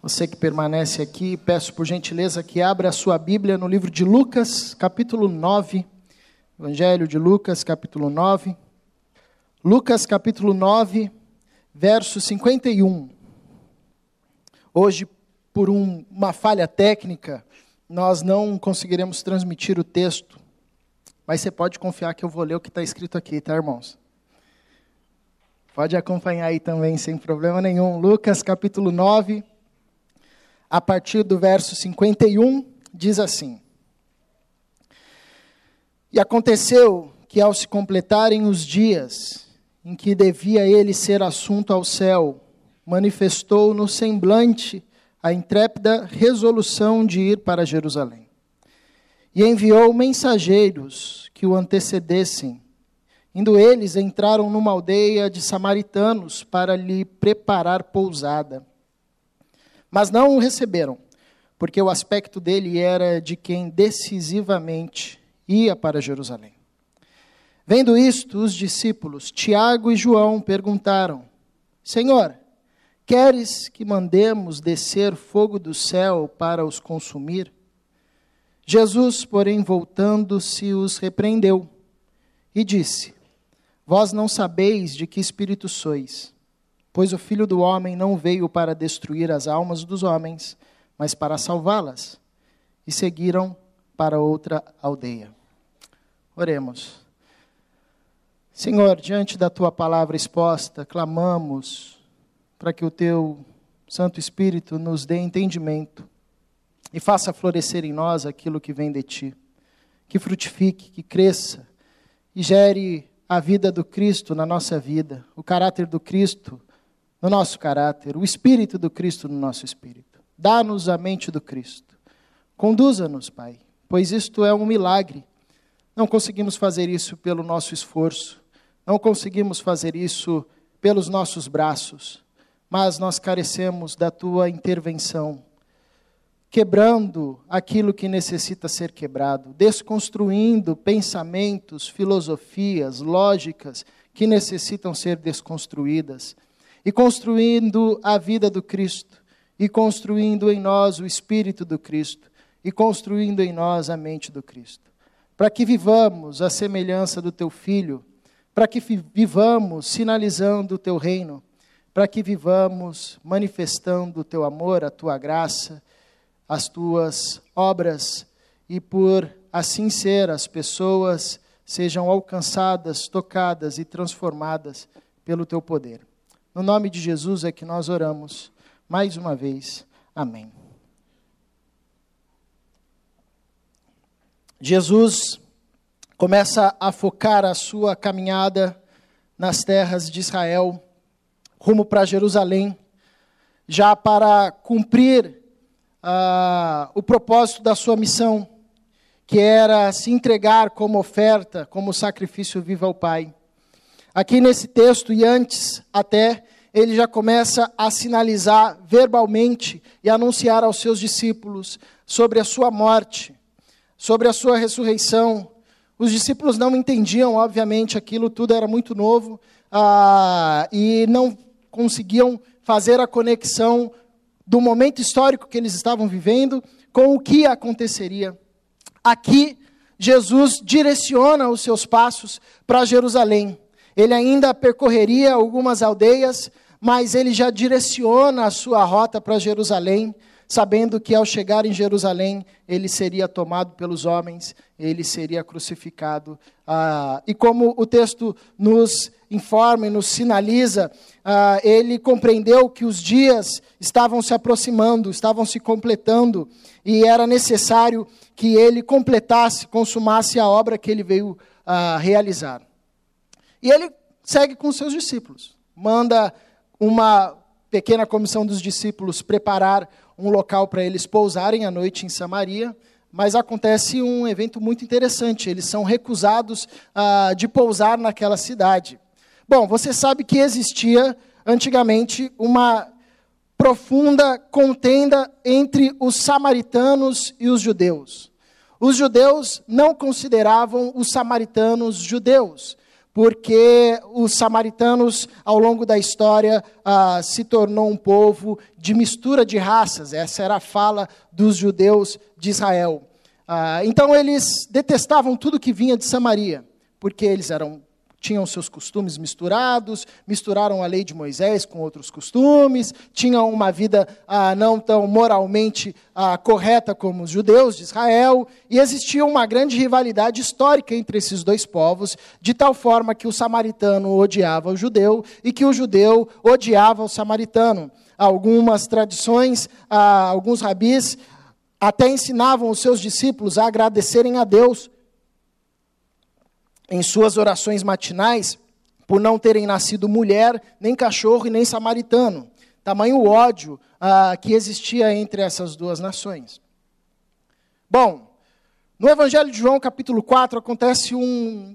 [0.00, 4.04] Você que permanece aqui, peço por gentileza que abra a sua Bíblia no livro de
[4.04, 5.84] Lucas, capítulo 9.
[6.56, 8.56] Evangelho de Lucas, capítulo 9.
[9.64, 11.10] Lucas, capítulo 9,
[11.74, 13.10] verso 51.
[14.72, 15.04] Hoje,
[15.52, 17.44] por um, uma falha técnica,
[17.88, 20.38] nós não conseguiremos transmitir o texto,
[21.26, 23.98] mas você pode confiar que eu vou ler o que está escrito aqui, tá, irmãos?
[25.74, 27.98] Pode acompanhar aí também, sem problema nenhum.
[27.98, 29.42] Lucas, capítulo 9
[30.70, 33.60] a partir do verso 51, diz assim:
[36.12, 39.46] E aconteceu que, ao se completarem os dias
[39.84, 42.40] em que devia ele ser assunto ao céu,
[42.84, 44.84] manifestou no semblante
[45.22, 48.28] a intrépida resolução de ir para Jerusalém.
[49.34, 52.60] E enviou mensageiros que o antecedessem.
[53.34, 58.66] Indo eles, entraram numa aldeia de samaritanos para lhe preparar pousada.
[59.90, 60.98] Mas não o receberam,
[61.58, 66.54] porque o aspecto dele era de quem decisivamente ia para Jerusalém.
[67.66, 71.24] Vendo isto, os discípulos, Tiago e João, perguntaram:
[71.82, 72.34] Senhor,
[73.04, 77.52] queres que mandemos descer fogo do céu para os consumir?
[78.66, 81.68] Jesus, porém, voltando-se, os repreendeu
[82.54, 83.14] e disse:
[83.86, 86.34] Vós não sabeis de que espírito sois
[86.98, 90.56] Pois o filho do homem não veio para destruir as almas dos homens,
[90.98, 92.18] mas para salvá-las.
[92.84, 93.56] E seguiram
[93.96, 95.32] para outra aldeia.
[96.34, 96.96] Oremos.
[98.52, 102.00] Senhor, diante da tua palavra exposta, clamamos
[102.58, 103.44] para que o teu
[103.86, 106.04] Santo Espírito nos dê entendimento
[106.92, 109.36] e faça florescer em nós aquilo que vem de ti.
[110.08, 111.64] Que frutifique, que cresça
[112.34, 116.60] e gere a vida do Cristo na nossa vida, o caráter do Cristo
[117.20, 120.20] no nosso caráter, o Espírito do Cristo no nosso espírito.
[120.36, 121.98] Dá-nos a mente do Cristo.
[122.56, 125.24] Conduza-nos, Pai, pois isto é um milagre.
[125.96, 128.40] Não conseguimos fazer isso pelo nosso esforço,
[128.86, 130.46] não conseguimos fazer isso
[130.80, 132.24] pelos nossos braços,
[132.70, 135.42] mas nós carecemos da tua intervenção,
[136.48, 143.84] quebrando aquilo que necessita ser quebrado, desconstruindo pensamentos, filosofias, lógicas
[144.14, 146.36] que necessitam ser desconstruídas
[146.88, 149.22] e construindo a vida do Cristo,
[149.58, 152.30] e construindo em nós o Espírito do Cristo,
[152.64, 154.90] e construindo em nós a mente do Cristo.
[155.36, 158.02] Para que vivamos a semelhança do Teu Filho,
[158.54, 161.42] para que vivamos sinalizando o Teu reino,
[161.92, 165.82] para que vivamos manifestando o Teu amor, a Tua graça,
[166.48, 168.26] as Tuas obras,
[168.66, 174.88] e por assim ser, as pessoas sejam alcançadas, tocadas e transformadas
[175.22, 176.07] pelo Teu poder.
[176.54, 178.52] No nome de Jesus é que nós oramos.
[178.88, 179.86] Mais uma vez.
[180.14, 180.50] Amém.
[184.60, 185.40] Jesus
[186.16, 188.76] começa a focar a sua caminhada
[189.38, 190.82] nas terras de Israel,
[191.60, 192.76] rumo para Jerusalém,
[193.68, 195.40] já para cumprir
[196.02, 198.48] uh, o propósito da sua missão,
[199.26, 203.32] que era se entregar como oferta, como sacrifício vivo ao Pai.
[204.18, 206.42] Aqui nesse texto, e antes até,
[206.74, 213.32] ele já começa a sinalizar verbalmente e anunciar aos seus discípulos sobre a sua morte,
[213.96, 215.48] sobre a sua ressurreição.
[215.96, 219.38] Os discípulos não entendiam, obviamente, aquilo tudo era muito novo
[219.70, 221.38] ah, e não
[221.70, 223.92] conseguiam fazer a conexão
[224.44, 226.60] do momento histórico que eles estavam vivendo
[226.92, 228.36] com o que aconteceria.
[229.04, 229.56] Aqui,
[229.96, 233.56] Jesus direciona os seus passos para Jerusalém.
[233.98, 240.14] Ele ainda percorreria algumas aldeias, mas ele já direciona a sua rota para Jerusalém,
[240.46, 246.38] sabendo que ao chegar em Jerusalém, ele seria tomado pelos homens, ele seria crucificado.
[246.64, 250.92] Ah, e como o texto nos informa e nos sinaliza,
[251.24, 256.48] ah, ele compreendeu que os dias estavam se aproximando, estavam se completando,
[256.84, 258.06] e era necessário
[258.36, 261.36] que ele completasse, consumasse a obra que ele veio
[261.66, 262.67] ah, realizar.
[263.62, 263.90] E ele
[264.22, 265.56] segue com seus discípulos.
[265.74, 266.32] Manda
[266.78, 267.36] uma
[267.70, 272.76] pequena comissão dos discípulos preparar um local para eles pousarem à noite em Samaria.
[273.10, 275.48] Mas acontece um evento muito interessante.
[275.48, 279.00] Eles são recusados ah, de pousar naquela cidade.
[279.48, 281.16] Bom, você sabe que existia
[281.46, 282.86] antigamente uma
[283.56, 288.30] profunda contenda entre os samaritanos e os judeus.
[288.78, 292.76] Os judeus não consideravam os samaritanos judeus
[293.18, 299.58] porque os samaritanos, ao longo da história, ah, se tornou um povo de mistura de
[299.58, 300.12] raças.
[300.12, 303.02] Essa era a fala dos judeus de Israel.
[303.48, 306.64] Ah, então eles detestavam tudo que vinha de Samaria,
[307.00, 307.82] porque eles eram
[308.20, 314.08] tinham seus costumes misturados, misturaram a lei de Moisés com outros costumes, tinham uma vida
[314.26, 319.76] ah, não tão moralmente ah, correta como os judeus de Israel, e existia uma grande
[319.76, 325.24] rivalidade histórica entre esses dois povos, de tal forma que o samaritano odiava o judeu
[325.44, 327.90] e que o judeu odiava o samaritano.
[328.16, 331.16] Algumas tradições, ah, alguns rabis
[331.80, 334.90] até ensinavam os seus discípulos a agradecerem a Deus
[336.90, 338.58] em suas orações matinais
[339.06, 342.50] por não terem nascido mulher, nem cachorro e nem samaritano.
[342.84, 346.60] Tamanho ódio ah, que existia entre essas duas nações.
[347.90, 348.34] Bom,
[348.98, 351.74] no Evangelho de João, capítulo 4, acontece um,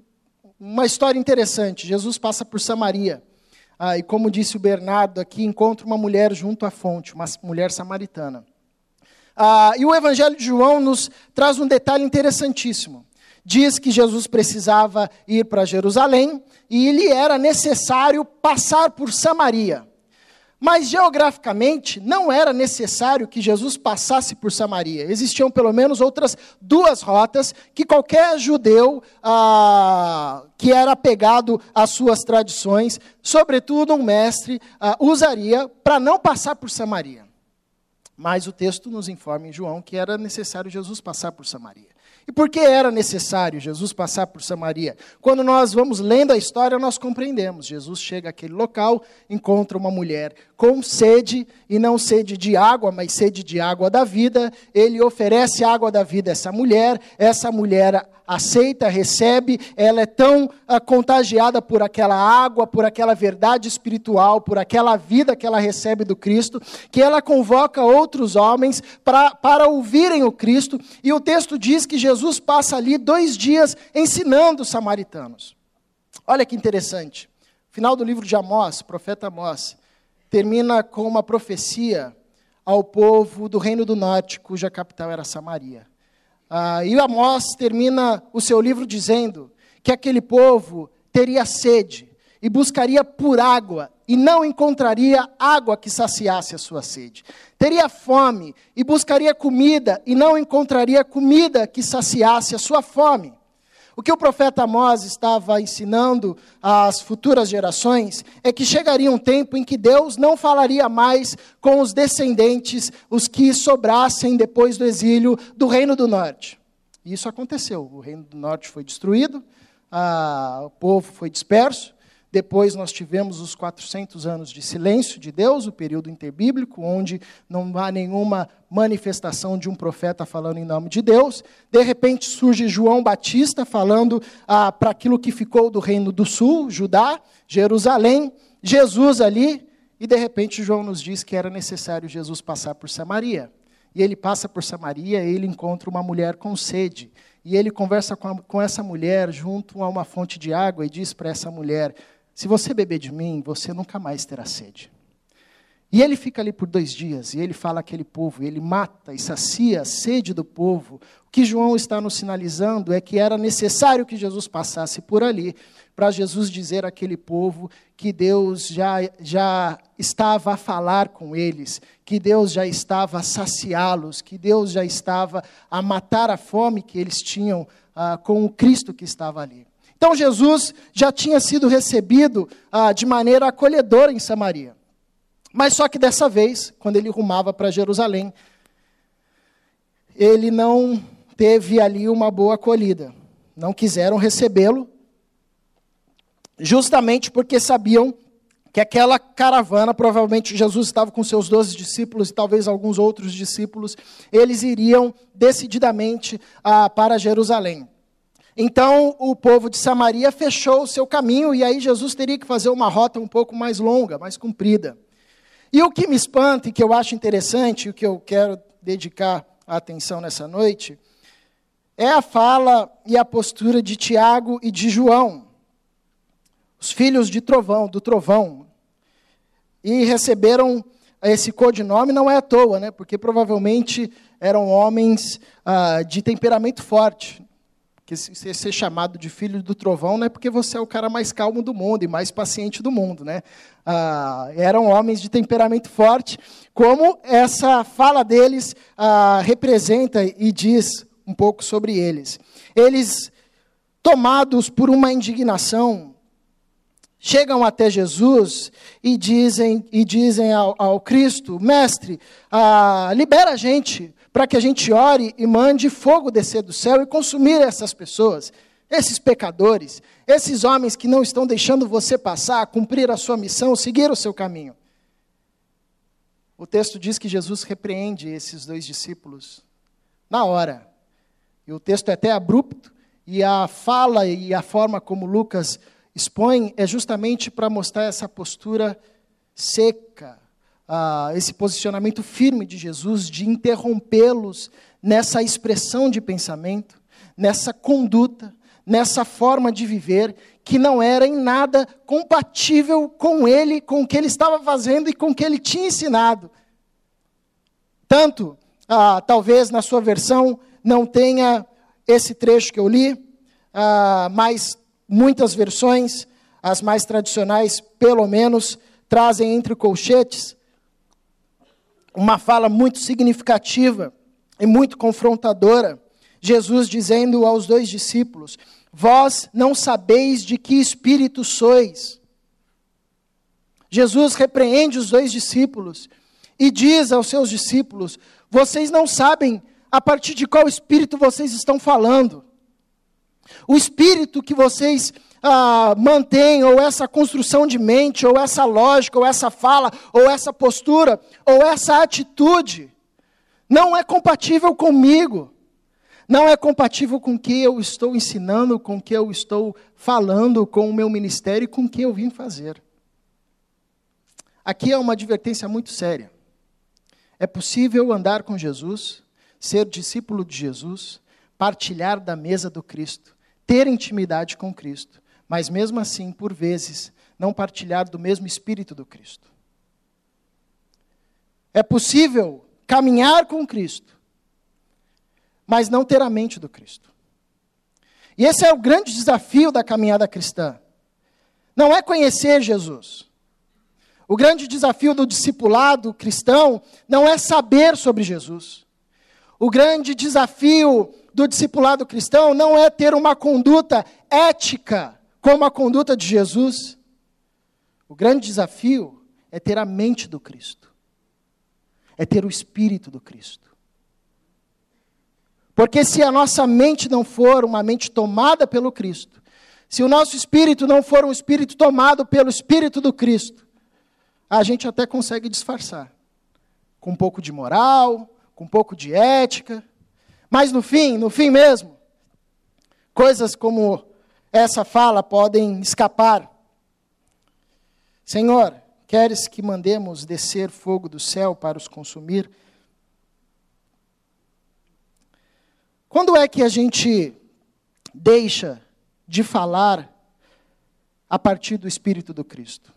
[0.59, 1.87] uma história interessante.
[1.87, 3.23] Jesus passa por Samaria.
[3.79, 7.71] Ah, e como disse o Bernardo aqui, encontra uma mulher junto à fonte, uma mulher
[7.71, 8.45] samaritana.
[9.35, 13.02] Ah, e o Evangelho de João nos traz um detalhe interessantíssimo
[13.45, 19.87] diz que Jesus precisava ir para Jerusalém e lhe era necessário passar por Samaria.
[20.65, 25.03] Mas geograficamente não era necessário que Jesus passasse por Samaria.
[25.11, 32.19] Existiam pelo menos outras duas rotas que qualquer judeu ah, que era apegado às suas
[32.19, 37.25] tradições, sobretudo um mestre, ah, usaria para não passar por Samaria.
[38.15, 41.89] Mas o texto nos informa em João que era necessário Jesus passar por Samaria.
[42.27, 44.95] E por que era necessário Jesus passar por Samaria?
[45.19, 47.65] Quando nós vamos lendo a história, nós compreendemos.
[47.65, 53.11] Jesus chega àquele local, encontra uma mulher com sede, e não sede de água, mas
[53.11, 54.51] sede de água da vida.
[54.73, 60.45] Ele oferece água da vida a essa mulher, essa mulher aceita, recebe, ela é tão
[60.45, 66.03] uh, contagiada por aquela água, por aquela verdade espiritual, por aquela vida que ela recebe
[66.03, 71.57] do Cristo, que ela convoca outros homens pra, para ouvirem o Cristo, e o texto
[71.57, 75.55] diz que Jesus passa ali dois dias ensinando os samaritanos.
[76.25, 77.29] Olha que interessante.
[77.71, 79.75] Final do livro de Amós, profeta Amós,
[80.29, 82.15] termina com uma profecia
[82.65, 85.92] ao povo do Reino do Norte, cuja capital era Samaria.
[86.49, 89.51] Ah, e Amós termina o seu livro dizendo
[89.81, 92.09] que aquele povo teria sede
[92.41, 97.23] e buscaria por água e não encontraria água que saciasse a sua sede.
[97.57, 103.33] Teria fome e buscaria comida e não encontraria comida que saciasse a sua fome.
[103.95, 109.55] O que o profeta Amós estava ensinando às futuras gerações é que chegaria um tempo
[109.55, 115.37] em que Deus não falaria mais com os descendentes, os que sobrassem depois do exílio
[115.55, 116.59] do Reino do Norte.
[117.05, 117.87] E isso aconteceu.
[117.93, 119.43] O Reino do Norte foi destruído,
[119.91, 121.93] a, o povo foi disperso,
[122.33, 127.77] depois nós tivemos os 400 anos de silêncio de Deus, o período interbíblico, onde não
[127.77, 131.43] há nenhuma manifestação de um profeta falando em nome de Deus.
[131.71, 136.71] De repente surge João Batista falando ah, para aquilo que ficou do reino do sul,
[136.71, 138.33] Judá, Jerusalém,
[138.63, 139.69] Jesus ali,
[139.99, 143.51] e de repente João nos diz que era necessário Jesus passar por Samaria.
[143.93, 147.11] E ele passa por Samaria e ele encontra uma mulher com sede.
[147.45, 150.89] E ele conversa com, a, com essa mulher junto a uma fonte de água e
[150.89, 151.93] diz para essa mulher:
[152.33, 154.91] se você beber de mim, você nunca mais terá sede.
[155.91, 159.19] E ele fica ali por dois dias, e ele fala àquele povo, ele mata e
[159.19, 160.99] sacia a sede do povo.
[161.27, 165.55] O que João está nos sinalizando é que era necessário que Jesus passasse por ali,
[165.95, 172.19] para Jesus dizer àquele povo que Deus já, já estava a falar com eles, que
[172.19, 177.21] Deus já estava a saciá-los, que Deus já estava a matar a fome que eles
[177.21, 179.67] tinham ah, com o Cristo que estava ali.
[180.03, 184.75] Então Jesus já tinha sido recebido ah, de maneira acolhedora em Samaria.
[185.53, 188.33] Mas só que dessa vez, quando ele rumava para Jerusalém,
[190.13, 191.01] ele não
[191.37, 193.15] teve ali uma boa acolhida.
[193.55, 194.89] Não quiseram recebê-lo,
[196.59, 198.13] justamente porque sabiam
[198.73, 203.95] que aquela caravana, provavelmente Jesus estava com seus doze discípulos e talvez alguns outros discípulos,
[204.33, 207.87] eles iriam decididamente ah, para Jerusalém.
[208.55, 212.69] Então o povo de Samaria fechou o seu caminho e aí Jesus teria que fazer
[212.69, 214.97] uma rota um pouco mais longa, mais comprida.
[215.71, 219.43] E o que me espanta e que eu acho interessante, o que eu quero dedicar
[219.65, 220.99] a atenção nessa noite,
[221.97, 225.47] é a fala e a postura de Tiago e de João,
[226.79, 228.67] os filhos de Trovão, do Trovão.
[229.83, 230.83] E receberam
[231.23, 232.91] esse codinome não é à toa, né?
[232.91, 237.43] porque provavelmente eram homens ah, de temperamento forte
[238.05, 241.09] que você ser chamado de filho do trovão não é porque você é o cara
[241.09, 243.41] mais calmo do mundo e mais paciente do mundo, né?
[243.85, 246.37] Ah, eram homens de temperamento forte,
[246.73, 252.39] como essa fala deles ah, representa e diz um pouco sobre eles.
[252.75, 253.31] Eles,
[254.01, 256.13] tomados por uma indignação,
[257.17, 258.69] chegam até Jesus
[259.01, 262.19] e dizem, e dizem ao, ao Cristo, mestre,
[262.51, 267.03] ah, libera a gente, para que a gente ore e mande fogo descer do céu
[267.03, 268.51] e consumir essas pessoas,
[268.89, 274.09] esses pecadores, esses homens que não estão deixando você passar, cumprir a sua missão, seguir
[274.09, 274.75] o seu caminho.
[276.57, 279.61] O texto diz que Jesus repreende esses dois discípulos
[280.27, 280.89] na hora.
[281.67, 282.91] E o texto é até abrupto,
[283.25, 285.79] e a fala e a forma como Lucas
[286.15, 288.99] expõe é justamente para mostrar essa postura
[289.55, 290.39] seca,
[290.87, 294.69] ah, esse posicionamento firme de Jesus de interrompê-los
[295.01, 297.01] nessa expressão de pensamento,
[297.37, 298.53] nessa conduta,
[298.85, 304.17] nessa forma de viver que não era em nada compatível com ele, com o que
[304.17, 306.49] ele estava fazendo e com o que ele tinha ensinado.
[308.07, 311.65] Tanto, ah, talvez na sua versão não tenha
[312.07, 313.17] esse trecho que eu li,
[313.73, 316.27] ah, mas muitas versões,
[316.61, 318.77] as mais tradicionais, pelo menos,
[319.09, 320.55] trazem entre colchetes
[322.15, 324.13] uma fala muito significativa
[324.59, 326.01] e muito confrontadora.
[326.39, 328.57] Jesus dizendo aos dois discípulos:
[328.91, 332.21] Vós não sabeis de que espírito sois.
[333.89, 336.09] Jesus repreende os dois discípulos
[336.59, 341.79] e diz aos seus discípulos: Vocês não sabem a partir de qual espírito vocês estão
[341.79, 342.43] falando.
[343.67, 349.25] O espírito que vocês ah, mantém, ou essa construção de mente, ou essa lógica, ou
[349.25, 352.89] essa fala, ou essa postura, ou essa atitude,
[353.69, 355.51] não é compatível comigo.
[356.27, 360.65] Não é compatível com o que eu estou ensinando, com o que eu estou falando,
[360.65, 362.81] com o meu ministério e com o que eu vim fazer.
[364.63, 366.31] Aqui é uma advertência muito séria.
[367.37, 369.21] É possível andar com Jesus,
[369.59, 371.19] ser discípulo de Jesus,
[371.57, 373.35] partilhar da mesa do Cristo,
[373.67, 379.05] ter intimidade com Cristo, mas mesmo assim, por vezes, não partilhar do mesmo espírito do
[379.05, 379.51] Cristo.
[381.73, 384.17] É possível caminhar com Cristo,
[385.65, 387.11] mas não ter a mente do Cristo.
[388.37, 390.79] E esse é o grande desafio da caminhada cristã.
[391.75, 393.29] Não é conhecer Jesus.
[394.27, 398.85] O grande desafio do discipulado cristão não é saber sobre Jesus.
[399.59, 406.15] O grande desafio do discipulado cristão não é ter uma conduta ética como a conduta
[406.15, 406.97] de Jesus.
[408.07, 409.21] O grande desafio
[409.51, 410.89] é ter a mente do Cristo,
[412.17, 413.75] é ter o espírito do Cristo.
[415.75, 419.43] Porque se a nossa mente não for uma mente tomada pelo Cristo,
[419.89, 423.67] se o nosso espírito não for um espírito tomado pelo espírito do Cristo,
[424.49, 426.09] a gente até consegue disfarçar
[427.01, 429.83] com um pouco de moral, com um pouco de ética,
[430.49, 431.97] mas no fim, no fim mesmo,
[433.13, 434.12] coisas como
[434.53, 436.47] essa fala podem escapar.
[438.23, 442.51] Senhor, queres que mandemos descer fogo do céu para os consumir?
[446.07, 447.33] Quando é que a gente
[448.13, 448.79] deixa
[449.27, 450.07] de falar
[451.27, 452.93] a partir do Espírito do Cristo?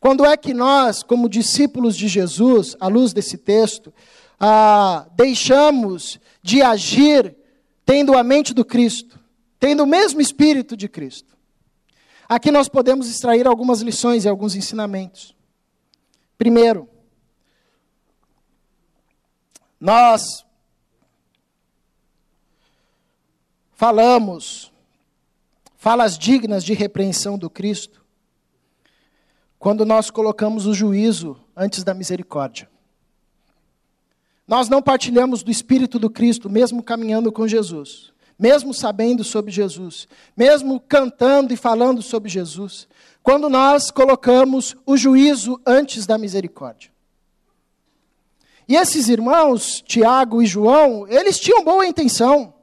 [0.00, 3.94] Quando é que nós, como discípulos de Jesus, à luz desse texto,
[4.40, 7.36] ah, deixamos de agir
[7.86, 9.17] tendo a mente do Cristo?
[9.58, 11.36] Tendo o mesmo espírito de Cristo.
[12.28, 15.34] Aqui nós podemos extrair algumas lições e alguns ensinamentos.
[16.36, 16.88] Primeiro,
[19.80, 20.44] nós
[23.72, 24.72] falamos
[25.76, 28.04] falas dignas de repreensão do Cristo
[29.58, 32.70] quando nós colocamos o juízo antes da misericórdia.
[34.46, 40.06] Nós não partilhamos do Espírito do Cristo, mesmo caminhando com Jesus mesmo sabendo sobre Jesus,
[40.36, 42.86] mesmo cantando e falando sobre Jesus,
[43.22, 46.90] quando nós colocamos o juízo antes da misericórdia.
[48.68, 52.54] E esses irmãos, Tiago e João, eles tinham boa intenção.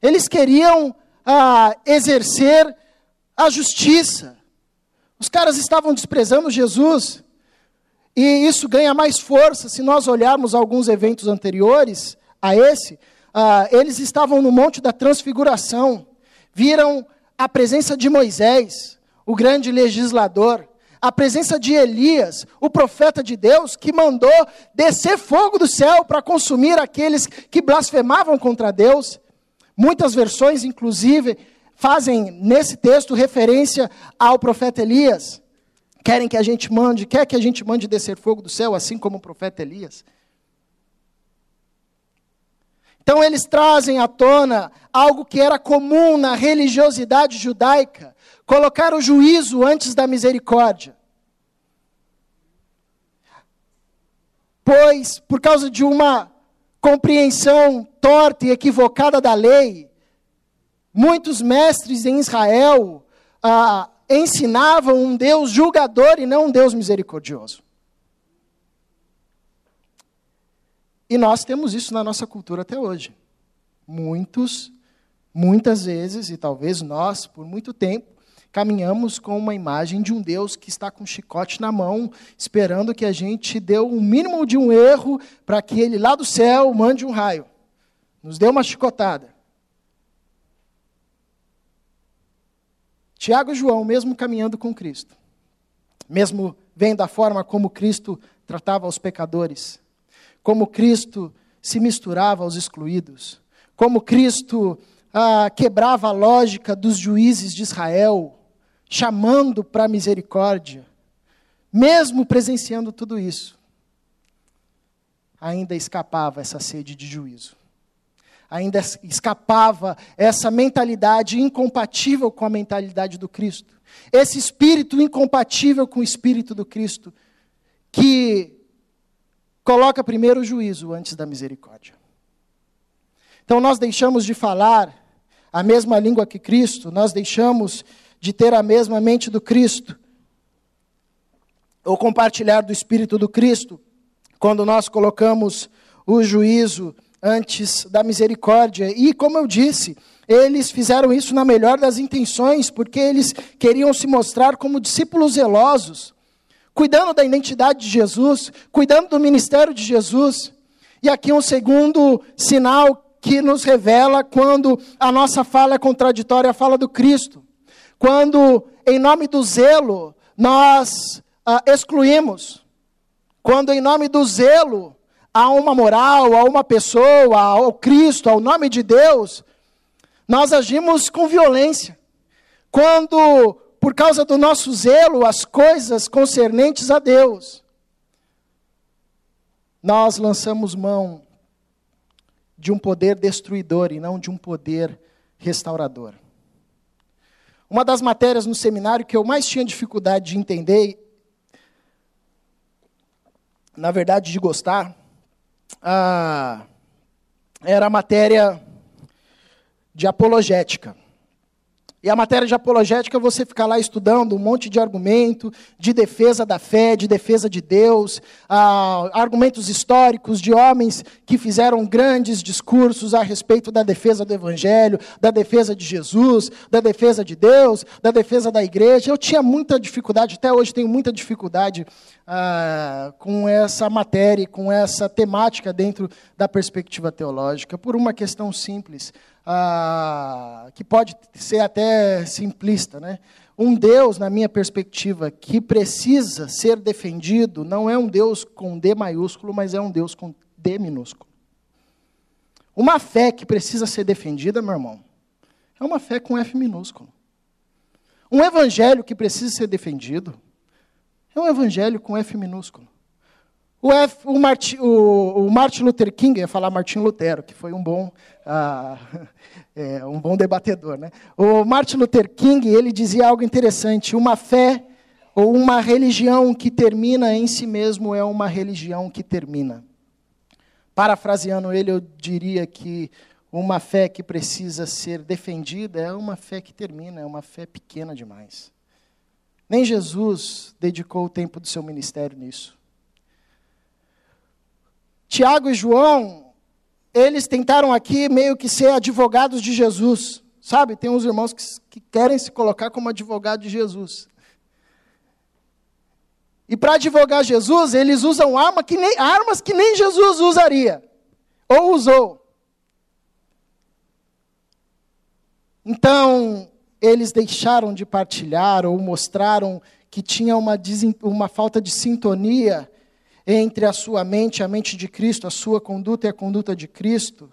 [0.00, 0.94] Eles queriam
[1.26, 2.74] ah, exercer
[3.36, 4.38] a justiça.
[5.18, 7.24] Os caras estavam desprezando Jesus.
[8.16, 12.98] E isso ganha mais força se nós olharmos alguns eventos anteriores a esse,
[13.32, 16.06] ah, eles estavam no Monte da Transfiguração,
[16.52, 17.06] viram
[17.38, 20.68] a presença de Moisés, o grande legislador,
[21.00, 26.20] a presença de Elias, o profeta de Deus, que mandou descer fogo do céu para
[26.20, 29.18] consumir aqueles que blasfemavam contra Deus.
[29.74, 31.38] Muitas versões, inclusive,
[31.74, 35.40] fazem nesse texto referência ao profeta Elias.
[36.04, 38.98] Querem que a gente mande, quer que a gente mande descer fogo do céu, assim
[38.98, 40.04] como o profeta Elias.
[43.02, 48.14] Então eles trazem à tona algo que era comum na religiosidade judaica,
[48.46, 50.96] colocar o juízo antes da misericórdia.
[54.64, 56.30] Pois, por causa de uma
[56.80, 59.90] compreensão torta e equivocada da lei,
[60.92, 63.04] muitos mestres em Israel
[63.42, 67.62] ah, ensinavam um Deus julgador e não um Deus misericordioso.
[71.10, 73.12] E nós temos isso na nossa cultura até hoje.
[73.84, 74.72] Muitos,
[75.34, 78.06] muitas vezes, e talvez nós, por muito tempo,
[78.52, 82.94] caminhamos com uma imagem de um Deus que está com um chicote na mão, esperando
[82.94, 86.72] que a gente dê o mínimo de um erro para que ele lá do céu
[86.72, 87.44] mande um raio.
[88.22, 89.34] Nos dê uma chicotada.
[93.18, 95.16] Tiago e João, mesmo caminhando com Cristo,
[96.08, 99.80] mesmo vendo a forma como Cristo tratava os pecadores,
[100.50, 103.40] como Cristo se misturava aos excluídos,
[103.76, 104.76] como Cristo
[105.14, 108.36] ah, quebrava a lógica dos juízes de Israel,
[108.88, 110.84] chamando para a misericórdia,
[111.72, 113.56] mesmo presenciando tudo isso,
[115.40, 117.54] ainda escapava essa sede de juízo.
[118.50, 123.80] Ainda escapava essa mentalidade incompatível com a mentalidade do Cristo.
[124.10, 127.14] Esse espírito incompatível com o espírito do Cristo,
[127.92, 128.59] que
[129.70, 131.94] coloca primeiro o juízo antes da misericórdia.
[133.44, 134.92] Então nós deixamos de falar
[135.52, 137.84] a mesma língua que Cristo, nós deixamos
[138.18, 139.96] de ter a mesma mente do Cristo,
[141.84, 143.80] ou compartilhar do Espírito do Cristo,
[144.40, 145.70] quando nós colocamos
[146.04, 148.90] o juízo antes da misericórdia.
[148.90, 149.96] E, como eu disse,
[150.26, 156.12] eles fizeram isso na melhor das intenções, porque eles queriam se mostrar como discípulos zelosos
[156.74, 160.52] cuidando da identidade de Jesus, cuidando do ministério de Jesus.
[161.02, 166.54] E aqui um segundo sinal que nos revela quando a nossa fala é contraditória à
[166.54, 167.42] fala do Cristo.
[167.98, 172.64] Quando, em nome do zelo, nós ah, excluímos.
[173.42, 174.96] Quando, em nome do zelo,
[175.32, 179.44] há uma moral, a uma pessoa, ao Cristo, ao nome de Deus,
[180.26, 181.98] nós agimos com violência.
[182.70, 187.64] Quando por causa do nosso zelo, as coisas concernentes a Deus,
[189.82, 191.22] nós lançamos mão
[192.58, 195.00] de um poder destruidor e não de um poder
[195.38, 196.12] restaurador.
[197.70, 200.98] Uma das matérias no seminário que eu mais tinha dificuldade de entender,
[203.74, 204.94] na verdade de gostar,
[205.80, 206.66] ah,
[207.62, 208.62] era a matéria
[209.94, 210.99] de apologética.
[212.02, 216.46] E a matéria de apologética você ficar lá estudando um monte de argumento de defesa
[216.46, 223.12] da fé, de defesa de Deus, ah, argumentos históricos de homens que fizeram grandes discursos
[223.12, 228.10] a respeito da defesa do Evangelho, da defesa de Jesus, da defesa de Deus, da
[228.10, 229.10] defesa da igreja.
[229.10, 231.86] Eu tinha muita dificuldade, até hoje tenho muita dificuldade
[232.26, 239.12] ah, com essa matéria, com essa temática dentro da perspectiva teológica, por uma questão simples
[240.74, 243.18] que pode ser até simplista, né?
[243.58, 248.94] Um Deus, na minha perspectiva, que precisa ser defendido, não é um Deus com D
[248.94, 251.30] maiúsculo, mas é um Deus com D minúsculo.
[252.74, 255.04] Uma fé que precisa ser defendida, meu irmão,
[255.78, 257.12] é uma fé com F minúsculo.
[258.32, 260.34] Um evangelho que precisa ser defendido
[261.34, 262.88] é um evangelho com F minúsculo.
[263.82, 267.72] O, F, o, Martin, o, o, Martin Luther King, ia falar Martin Lutero, que foi
[267.72, 268.12] um bom,
[268.52, 268.98] ah,
[269.76, 270.98] é, um bom debatedor.
[270.98, 271.12] Né?
[271.36, 274.84] O Martin Luther King ele dizia algo interessante: uma fé
[275.34, 279.84] ou uma religião que termina em si mesmo é uma religião que termina.
[280.96, 283.08] Parafraseando ele, eu diria que
[283.52, 288.14] uma fé que precisa ser defendida é uma fé que termina, é uma fé pequena
[288.16, 288.72] demais.
[289.68, 292.76] Nem Jesus dedicou o tempo do seu ministério nisso.
[295.28, 296.49] Tiago e João,
[297.12, 300.42] eles tentaram aqui meio que ser advogados de Jesus.
[300.60, 304.28] Sabe, tem uns irmãos que, que querem se colocar como advogado de Jesus.
[306.68, 311.02] E para advogar Jesus, eles usam arma que nem, armas que nem Jesus usaria,
[311.68, 312.40] ou usou.
[315.84, 316.70] Então,
[317.00, 320.80] eles deixaram de partilhar ou mostraram que tinha uma,
[321.22, 322.89] uma falta de sintonia
[323.50, 326.76] entre a sua mente e a mente de Cristo, a sua conduta e a conduta
[326.76, 327.50] de Cristo,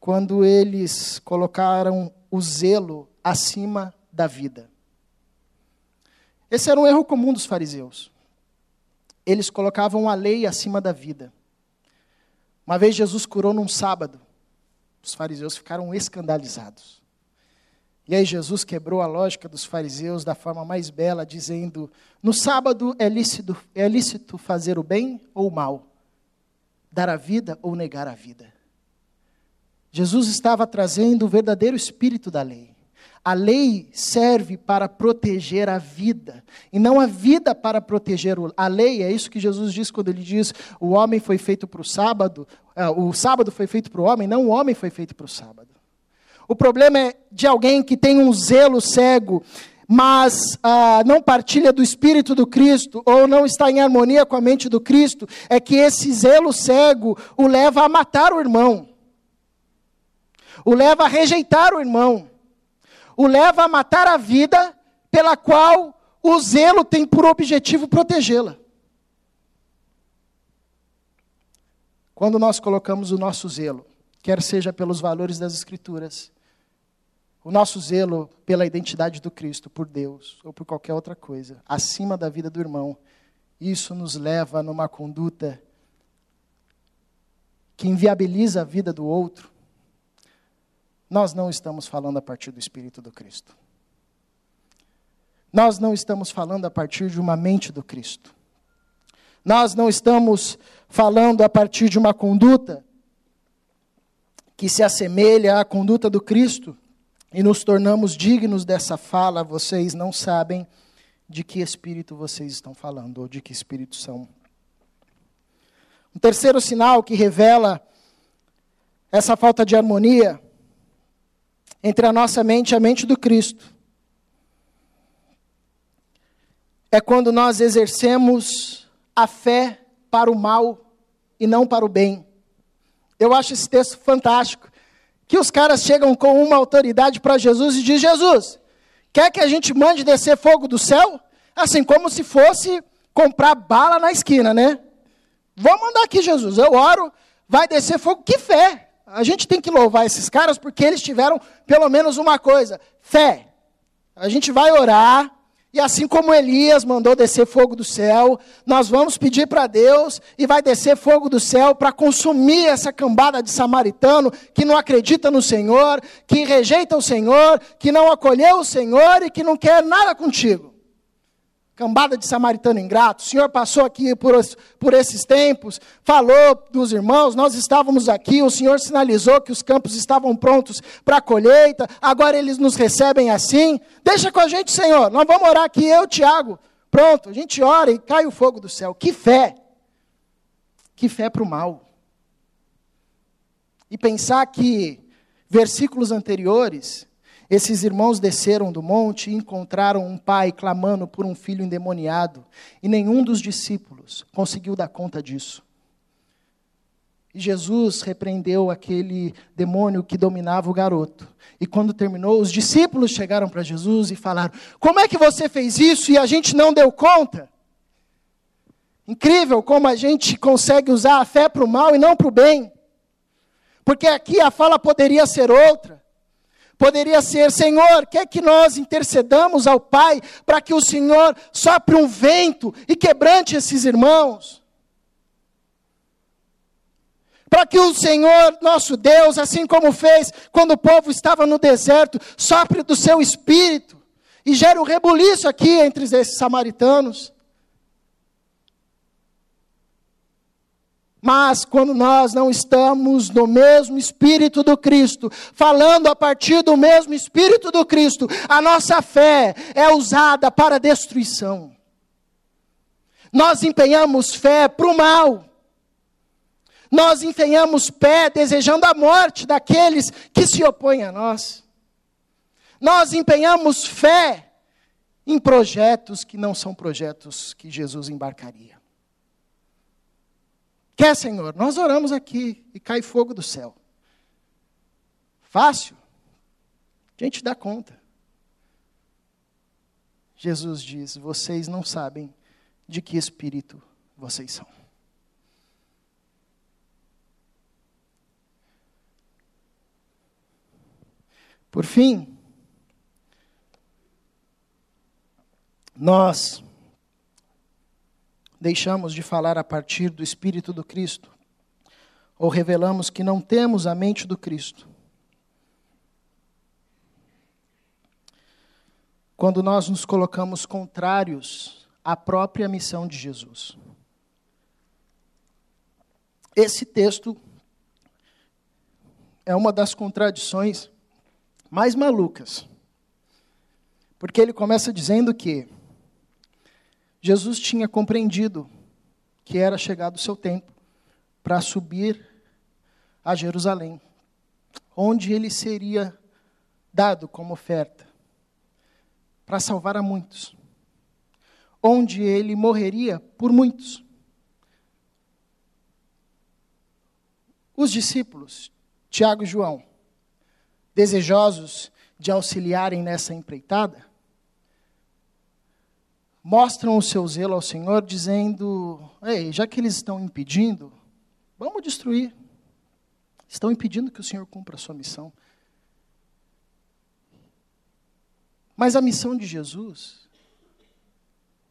[0.00, 4.70] quando eles colocaram o zelo acima da vida.
[6.50, 8.10] Esse era um erro comum dos fariseus.
[9.26, 11.32] Eles colocavam a lei acima da vida.
[12.66, 14.20] Uma vez Jesus curou num sábado.
[15.02, 17.03] Os fariseus ficaram escandalizados.
[18.06, 21.90] E aí Jesus quebrou a lógica dos fariseus da forma mais bela, dizendo:
[22.22, 25.86] No sábado é lícito, é lícito fazer o bem ou o mal,
[26.92, 28.52] dar a vida ou negar a vida.
[29.90, 32.74] Jesus estava trazendo o verdadeiro espírito da lei.
[33.24, 39.02] A lei serve para proteger a vida, e não a vida para proteger a lei.
[39.02, 42.46] É isso que Jesus diz quando ele diz: o homem foi feito para o sábado,
[42.76, 45.28] é, o sábado foi feito para o homem, não o homem foi feito para o
[45.28, 45.73] sábado.
[46.46, 49.42] O problema é de alguém que tem um zelo cego,
[49.88, 54.40] mas ah, não partilha do Espírito do Cristo, ou não está em harmonia com a
[54.40, 58.88] mente do Cristo, é que esse zelo cego o leva a matar o irmão,
[60.64, 62.28] o leva a rejeitar o irmão,
[63.16, 64.74] o leva a matar a vida
[65.10, 68.56] pela qual o zelo tem por objetivo protegê-la.
[72.14, 73.84] Quando nós colocamos o nosso zelo,
[74.22, 76.32] quer seja pelos valores das Escrituras,
[77.44, 82.16] o nosso zelo pela identidade do Cristo, por Deus ou por qualquer outra coisa, acima
[82.16, 82.96] da vida do irmão,
[83.60, 85.62] isso nos leva numa conduta
[87.76, 89.52] que inviabiliza a vida do outro.
[91.08, 93.54] Nós não estamos falando a partir do Espírito do Cristo.
[95.52, 98.34] Nós não estamos falando a partir de uma mente do Cristo.
[99.44, 102.82] Nós não estamos falando a partir de uma conduta
[104.56, 106.76] que se assemelha à conduta do Cristo
[107.34, 110.64] e nos tornamos dignos dessa fala, vocês não sabem
[111.28, 114.28] de que espírito vocês estão falando ou de que espírito são.
[116.14, 117.84] Um terceiro sinal que revela
[119.10, 120.40] essa falta de harmonia
[121.82, 123.74] entre a nossa mente e a mente do Cristo
[126.88, 130.94] é quando nós exercemos a fé para o mal
[131.40, 132.24] e não para o bem.
[133.18, 134.70] Eu acho esse texto fantástico
[135.34, 138.56] que os caras chegam com uma autoridade para Jesus e diz: Jesus,
[139.12, 141.18] quer que a gente mande descer fogo do céu?
[141.56, 142.80] Assim, como se fosse
[143.12, 144.78] comprar bala na esquina, né?
[145.56, 147.12] Vou mandar aqui, Jesus, eu oro,
[147.48, 148.22] vai descer fogo.
[148.22, 148.90] Que fé!
[149.04, 153.48] A gente tem que louvar esses caras porque eles tiveram pelo menos uma coisa: fé.
[154.14, 155.33] A gente vai orar,
[155.74, 160.46] e assim como Elias mandou descer fogo do céu, nós vamos pedir para Deus e
[160.46, 165.42] vai descer fogo do céu para consumir essa cambada de samaritano que não acredita no
[165.42, 170.14] Senhor, que rejeita o Senhor, que não acolheu o Senhor e que não quer nada
[170.14, 170.73] contigo.
[171.76, 174.32] Cambada de samaritano ingrato, o Senhor passou aqui por,
[174.78, 179.96] por esses tempos, falou dos irmãos, nós estávamos aqui, o Senhor sinalizou que os campos
[179.96, 183.80] estavam prontos para a colheita, agora eles nos recebem assim.
[184.04, 186.60] Deixa com a gente, Senhor, nós vamos orar aqui, eu, Tiago.
[186.92, 188.94] Pronto, a gente ora e cai o fogo do céu.
[188.94, 189.56] Que fé!
[190.94, 191.90] Que fé para o mal.
[193.90, 195.00] E pensar que
[195.48, 197.04] versículos anteriores
[197.54, 202.44] esses irmãos desceram do monte e encontraram um pai clamando por um filho endemoniado,
[202.82, 205.62] e nenhum dos discípulos conseguiu dar conta disso.
[207.34, 211.26] E Jesus repreendeu aquele demônio que dominava o garoto.
[211.60, 215.78] E quando terminou, os discípulos chegaram para Jesus e falaram: Como é que você fez
[215.78, 217.48] isso e a gente não deu conta?
[219.06, 222.30] Incrível como a gente consegue usar a fé para o mal e não para o
[222.30, 222.72] bem.
[223.84, 226.03] Porque aqui a fala poderia ser outra.
[226.78, 232.06] Poderia ser, Senhor, quer que nós intercedamos ao Pai para que o Senhor sopre um
[232.06, 234.62] vento e quebrante esses irmãos?
[237.48, 242.18] Para que o Senhor, nosso Deus, assim como fez quando o povo estava no deserto,
[242.36, 243.96] sopre do seu espírito
[244.44, 247.33] e gere um rebuliço aqui entre esses samaritanos.
[251.26, 257.14] Mas quando nós não estamos no mesmo Espírito do Cristo, falando a partir do mesmo
[257.14, 261.74] Espírito do Cristo, a nossa fé é usada para destruição.
[263.32, 265.46] Nós empenhamos fé para o mal.
[266.90, 271.64] Nós empenhamos pé desejando a morte daqueles que se opõem a nós.
[272.78, 274.52] Nós empenhamos fé
[275.26, 278.83] em projetos que não são projetos que Jesus embarcaria.
[280.96, 281.54] Quer, Senhor?
[281.56, 283.74] Nós oramos aqui e cai fogo do céu.
[285.42, 285.96] Fácil?
[287.18, 288.00] A gente dá conta.
[290.36, 292.32] Jesus diz: vocês não sabem
[292.88, 293.82] de que espírito
[294.16, 294.66] vocês são.
[301.70, 302.38] Por fim,
[305.96, 306.63] nós
[308.64, 311.30] deixamos de falar a partir do Espírito do Cristo,
[312.38, 314.88] ou revelamos que não temos a mente do Cristo.
[319.36, 323.76] Quando nós nos colocamos contrários à própria missão de Jesus.
[326.56, 327.36] Esse texto
[329.44, 330.90] é uma das contradições
[331.70, 332.66] mais malucas.
[334.18, 335.68] Porque ele começa dizendo que
[337.26, 338.70] Jesus tinha compreendido
[339.46, 340.70] que era chegado o seu tempo
[341.42, 342.22] para subir
[343.24, 343.98] a Jerusalém,
[344.94, 346.14] onde ele seria
[346.92, 348.06] dado como oferta
[349.46, 350.54] para salvar a muitos,
[351.82, 354.04] onde ele morreria por muitos.
[357.74, 358.70] Os discípulos,
[359.08, 359.82] Tiago e João,
[360.94, 364.12] desejosos de auxiliarem nessa empreitada,
[366.44, 370.92] mostram o seu zelo ao Senhor, dizendo: Ei, já que eles estão impedindo,
[371.58, 372.34] vamos destruir.
[373.48, 375.32] Estão impedindo que o Senhor cumpra a sua missão.
[378.76, 380.28] Mas a missão de Jesus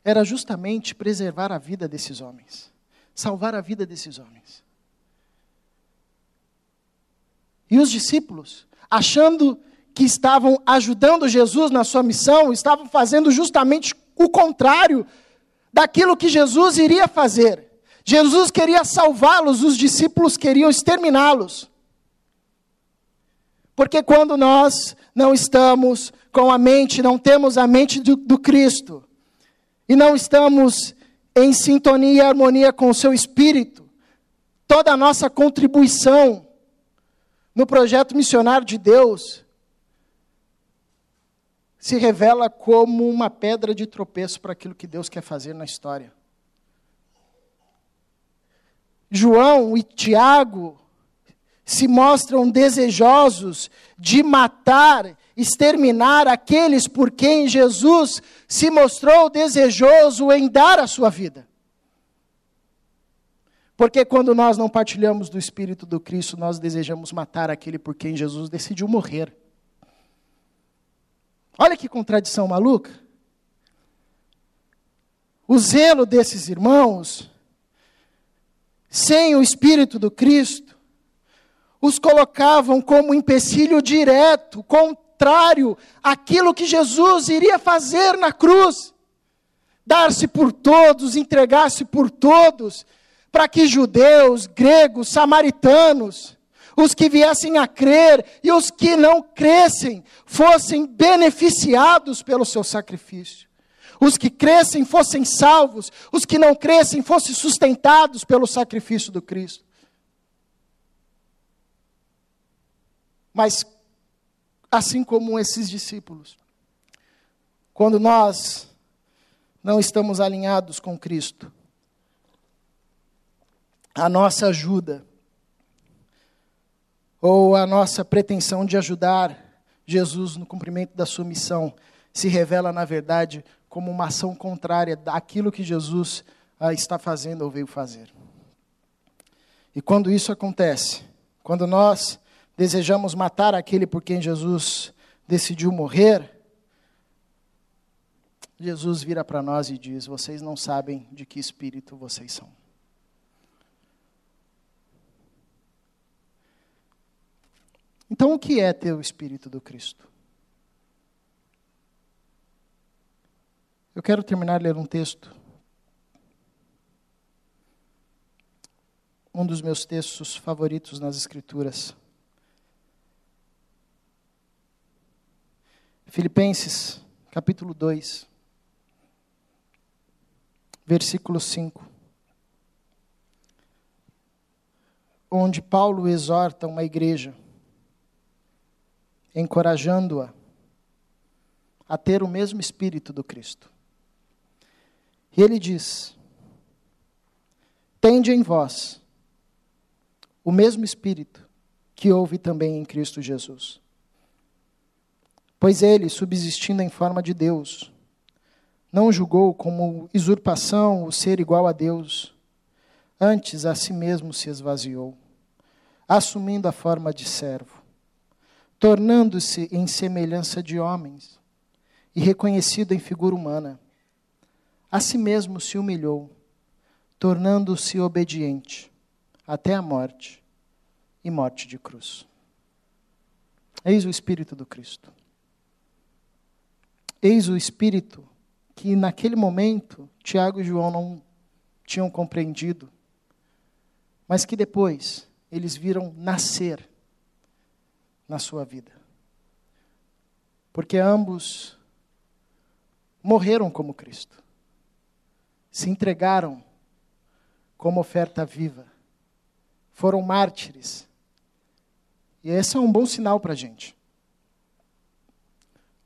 [0.04, 2.72] era justamente preservar a vida desses homens,
[3.14, 4.64] salvar a vida desses homens.
[7.70, 9.60] E os discípulos, achando
[9.94, 15.06] que estavam ajudando Jesus na sua missão, estavam fazendo justamente o contrário
[15.72, 17.68] daquilo que Jesus iria fazer.
[18.06, 21.70] Jesus queria salvá-los, os discípulos queriam exterminá-los.
[23.76, 29.04] Porque quando nós não estamos com a mente, não temos a mente do, do Cristo,
[29.88, 30.96] e não estamos
[31.36, 33.90] em sintonia e harmonia com o seu espírito,
[34.68, 36.48] toda a nossa contribuição
[37.56, 39.43] no projeto missionário de Deus,
[41.84, 46.14] se revela como uma pedra de tropeço para aquilo que Deus quer fazer na história.
[49.12, 50.80] João e Tiago
[51.66, 53.70] se mostram desejosos
[54.00, 61.46] de matar, exterminar aqueles por quem Jesus se mostrou desejoso em dar a sua vida.
[63.76, 68.16] Porque quando nós não partilhamos do Espírito do Cristo, nós desejamos matar aquele por quem
[68.16, 69.36] Jesus decidiu morrer.
[71.58, 72.92] Olha que contradição maluca.
[75.48, 77.30] O zelo desses irmãos,
[78.90, 80.78] sem o Espírito do Cristo,
[81.82, 88.94] os colocavam como empecilho direto, contrário àquilo que Jesus iria fazer na cruz.
[89.86, 92.86] Dar-se por todos, entregar-se por todos,
[93.32, 96.38] para que judeus, gregos, samaritanos,
[96.76, 103.48] os que viessem a crer e os que não crescem fossem beneficiados pelo seu sacrifício.
[104.00, 109.64] Os que crescem fossem salvos, os que não crescem fossem sustentados pelo sacrifício do Cristo.
[113.34, 113.66] Mas,
[114.72, 116.38] assim como esses discípulos,
[117.74, 118.68] quando nós
[119.64, 121.52] não estamos alinhados com Cristo,
[123.96, 125.06] a nossa ajuda,
[127.26, 131.74] ou a nossa pretensão de ajudar Jesus no cumprimento da sua missão,
[132.12, 136.26] se revela, na verdade, como uma ação contrária daquilo que Jesus
[136.60, 138.14] ah, está fazendo ou veio fazer.
[139.74, 141.06] E quando isso acontece,
[141.42, 142.20] quando nós
[142.58, 144.94] desejamos matar aquele por quem Jesus
[145.26, 146.30] decidiu morrer,
[148.60, 152.50] Jesus vira para nós e diz: Vocês não sabem de que espírito vocês são.
[158.14, 160.08] Então, o que é ter o Espírito do Cristo?
[163.96, 165.36] Eu quero terminar ler um texto.
[169.34, 171.96] Um dos meus textos favoritos nas Escrituras.
[176.06, 178.28] Filipenses, capítulo 2,
[180.86, 181.84] versículo 5.
[185.32, 187.34] Onde Paulo exorta uma igreja
[189.36, 190.34] encorajando-a
[191.88, 193.72] a ter o mesmo espírito do Cristo.
[195.36, 196.18] E ele diz:
[198.00, 199.02] Tende em vós
[200.44, 201.48] o mesmo espírito
[201.96, 203.80] que houve também em Cristo Jesus.
[205.60, 207.92] Pois ele, subsistindo em forma de Deus,
[208.92, 212.36] não julgou como usurpação o ser igual a Deus,
[213.20, 215.18] antes a si mesmo se esvaziou,
[216.08, 217.83] assumindo a forma de servo
[218.84, 221.40] tornando-se em semelhança de homens
[222.14, 223.80] e reconhecido em figura humana.
[224.92, 226.30] A si mesmo se humilhou,
[227.18, 228.92] tornando-se obediente
[229.48, 230.44] até a morte
[231.24, 232.26] e morte de cruz.
[233.86, 235.14] Eis o Espírito do Cristo.
[237.22, 238.28] Eis o Espírito
[238.76, 241.24] que naquele momento Tiago e João não
[241.86, 242.90] tinham compreendido,
[244.28, 246.86] mas que depois eles viram nascer
[248.28, 248.92] na sua vida.
[250.72, 251.78] Porque ambos
[253.22, 254.44] morreram como Cristo,
[255.72, 256.64] se entregaram
[257.78, 258.86] como oferta viva,
[259.94, 261.08] foram mártires.
[262.44, 263.96] E esse é um bom sinal para a gente.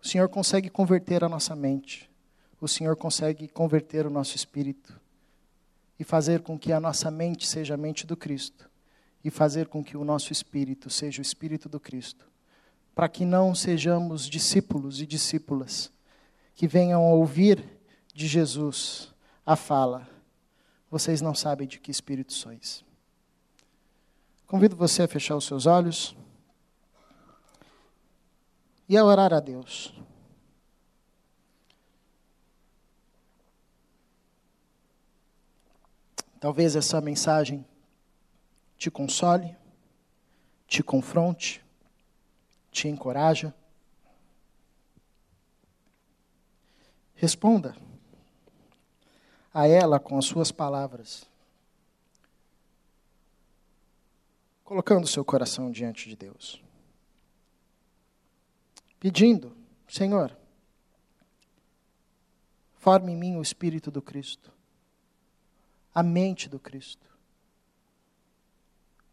[0.04, 2.10] O Senhor consegue converter a nossa mente,
[2.62, 5.00] o Senhor consegue converter o nosso espírito
[6.00, 8.70] e fazer com que a nossa mente seja a mente do Cristo
[9.24, 12.26] e fazer com que o nosso espírito seja o espírito do Cristo,
[12.96, 15.92] para que não sejamos discípulos e discípulas
[16.56, 17.64] que venham a ouvir
[18.14, 19.14] de Jesus
[19.46, 20.10] a fala:
[20.90, 22.84] vocês não sabem de que espírito sois.
[24.48, 26.16] Convido você a fechar os seus olhos
[28.88, 29.94] e a orar a Deus.
[36.40, 37.66] Talvez essa mensagem
[38.78, 39.56] te console,
[40.68, 41.64] te confronte,
[42.72, 43.54] te encoraja.
[47.16, 47.76] Responda
[49.54, 51.28] a ela com as suas palavras,
[54.64, 56.62] colocando seu coração diante de Deus,
[59.00, 60.38] pedindo: Senhor,
[62.76, 64.56] forme em mim o Espírito do Cristo
[65.98, 67.17] a mente do Cristo.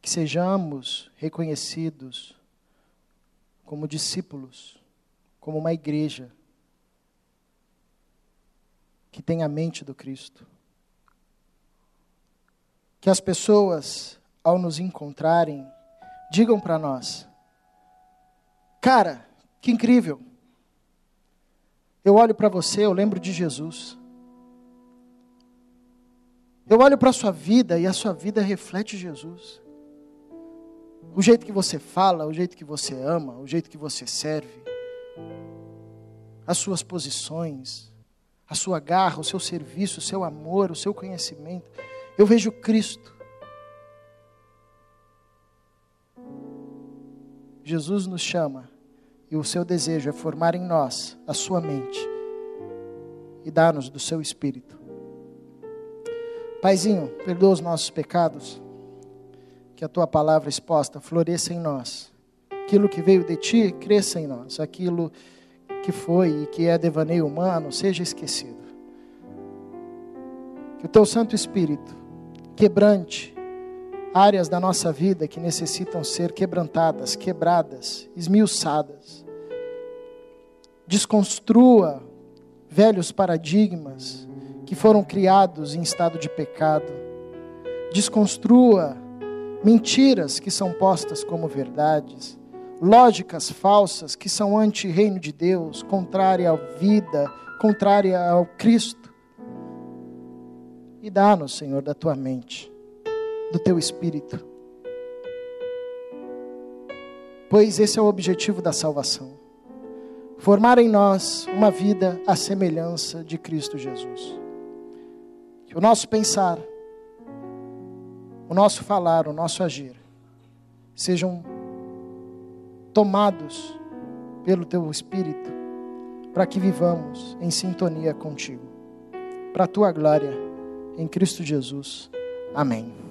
[0.04, 2.36] Que sejamos reconhecidos
[3.64, 4.76] como discípulos,
[5.40, 6.30] como uma igreja
[9.10, 10.46] que tem a mente do Cristo.
[13.00, 15.66] Que as pessoas, ao nos encontrarem,
[16.30, 17.26] digam para nós:
[18.82, 19.26] Cara,
[19.58, 20.20] que incrível!
[22.04, 23.96] Eu olho para você, eu lembro de Jesus.
[26.68, 29.63] Eu olho para a sua vida e a sua vida reflete Jesus.
[31.14, 34.64] O jeito que você fala, o jeito que você ama, o jeito que você serve,
[36.46, 37.92] as suas posições,
[38.48, 41.70] a sua garra, o seu serviço, o seu amor, o seu conhecimento.
[42.18, 43.14] Eu vejo Cristo.
[47.62, 48.68] Jesus nos chama
[49.30, 51.98] e o seu desejo é formar em nós a sua mente
[53.44, 54.84] e dar-nos do seu espírito
[56.64, 58.58] Paizinho, perdoa os nossos pecados,
[59.74, 62.12] que a tua palavra exposta floresça em nós.
[62.64, 64.60] Aquilo que veio de ti, cresça em nós.
[64.60, 65.12] Aquilo
[65.82, 68.64] que foi e que é devaneio humano, seja esquecido.
[70.78, 71.94] Que o teu Santo Espírito
[72.56, 73.34] quebrante
[74.14, 79.24] áreas da nossa vida que necessitam ser quebrantadas, quebradas, esmiuçadas.
[80.86, 82.02] Desconstrua
[82.70, 84.28] velhos paradigmas
[84.64, 86.92] que foram criados em estado de pecado.
[87.92, 89.03] Desconstrua
[89.64, 92.38] mentiras que são postas como verdades,
[92.80, 99.12] lógicas falsas que são anti-reino de Deus, contrária à vida, contrária ao Cristo.
[101.02, 102.72] E dá-nos, Senhor, da tua mente,
[103.52, 104.38] do teu espírito.
[107.48, 109.44] Pois esse é o objetivo da salvação
[110.44, 114.38] formar em nós uma vida à semelhança de Cristo Jesus.
[115.66, 116.58] Que o nosso pensar,
[118.48, 119.94] o nosso falar, o nosso agir
[120.94, 121.42] sejam
[122.92, 123.78] tomados
[124.44, 125.50] pelo teu Espírito,
[126.32, 128.62] para que vivamos em sintonia contigo.
[129.52, 130.32] Para a tua glória,
[130.96, 132.10] em Cristo Jesus.
[132.54, 133.03] Amém.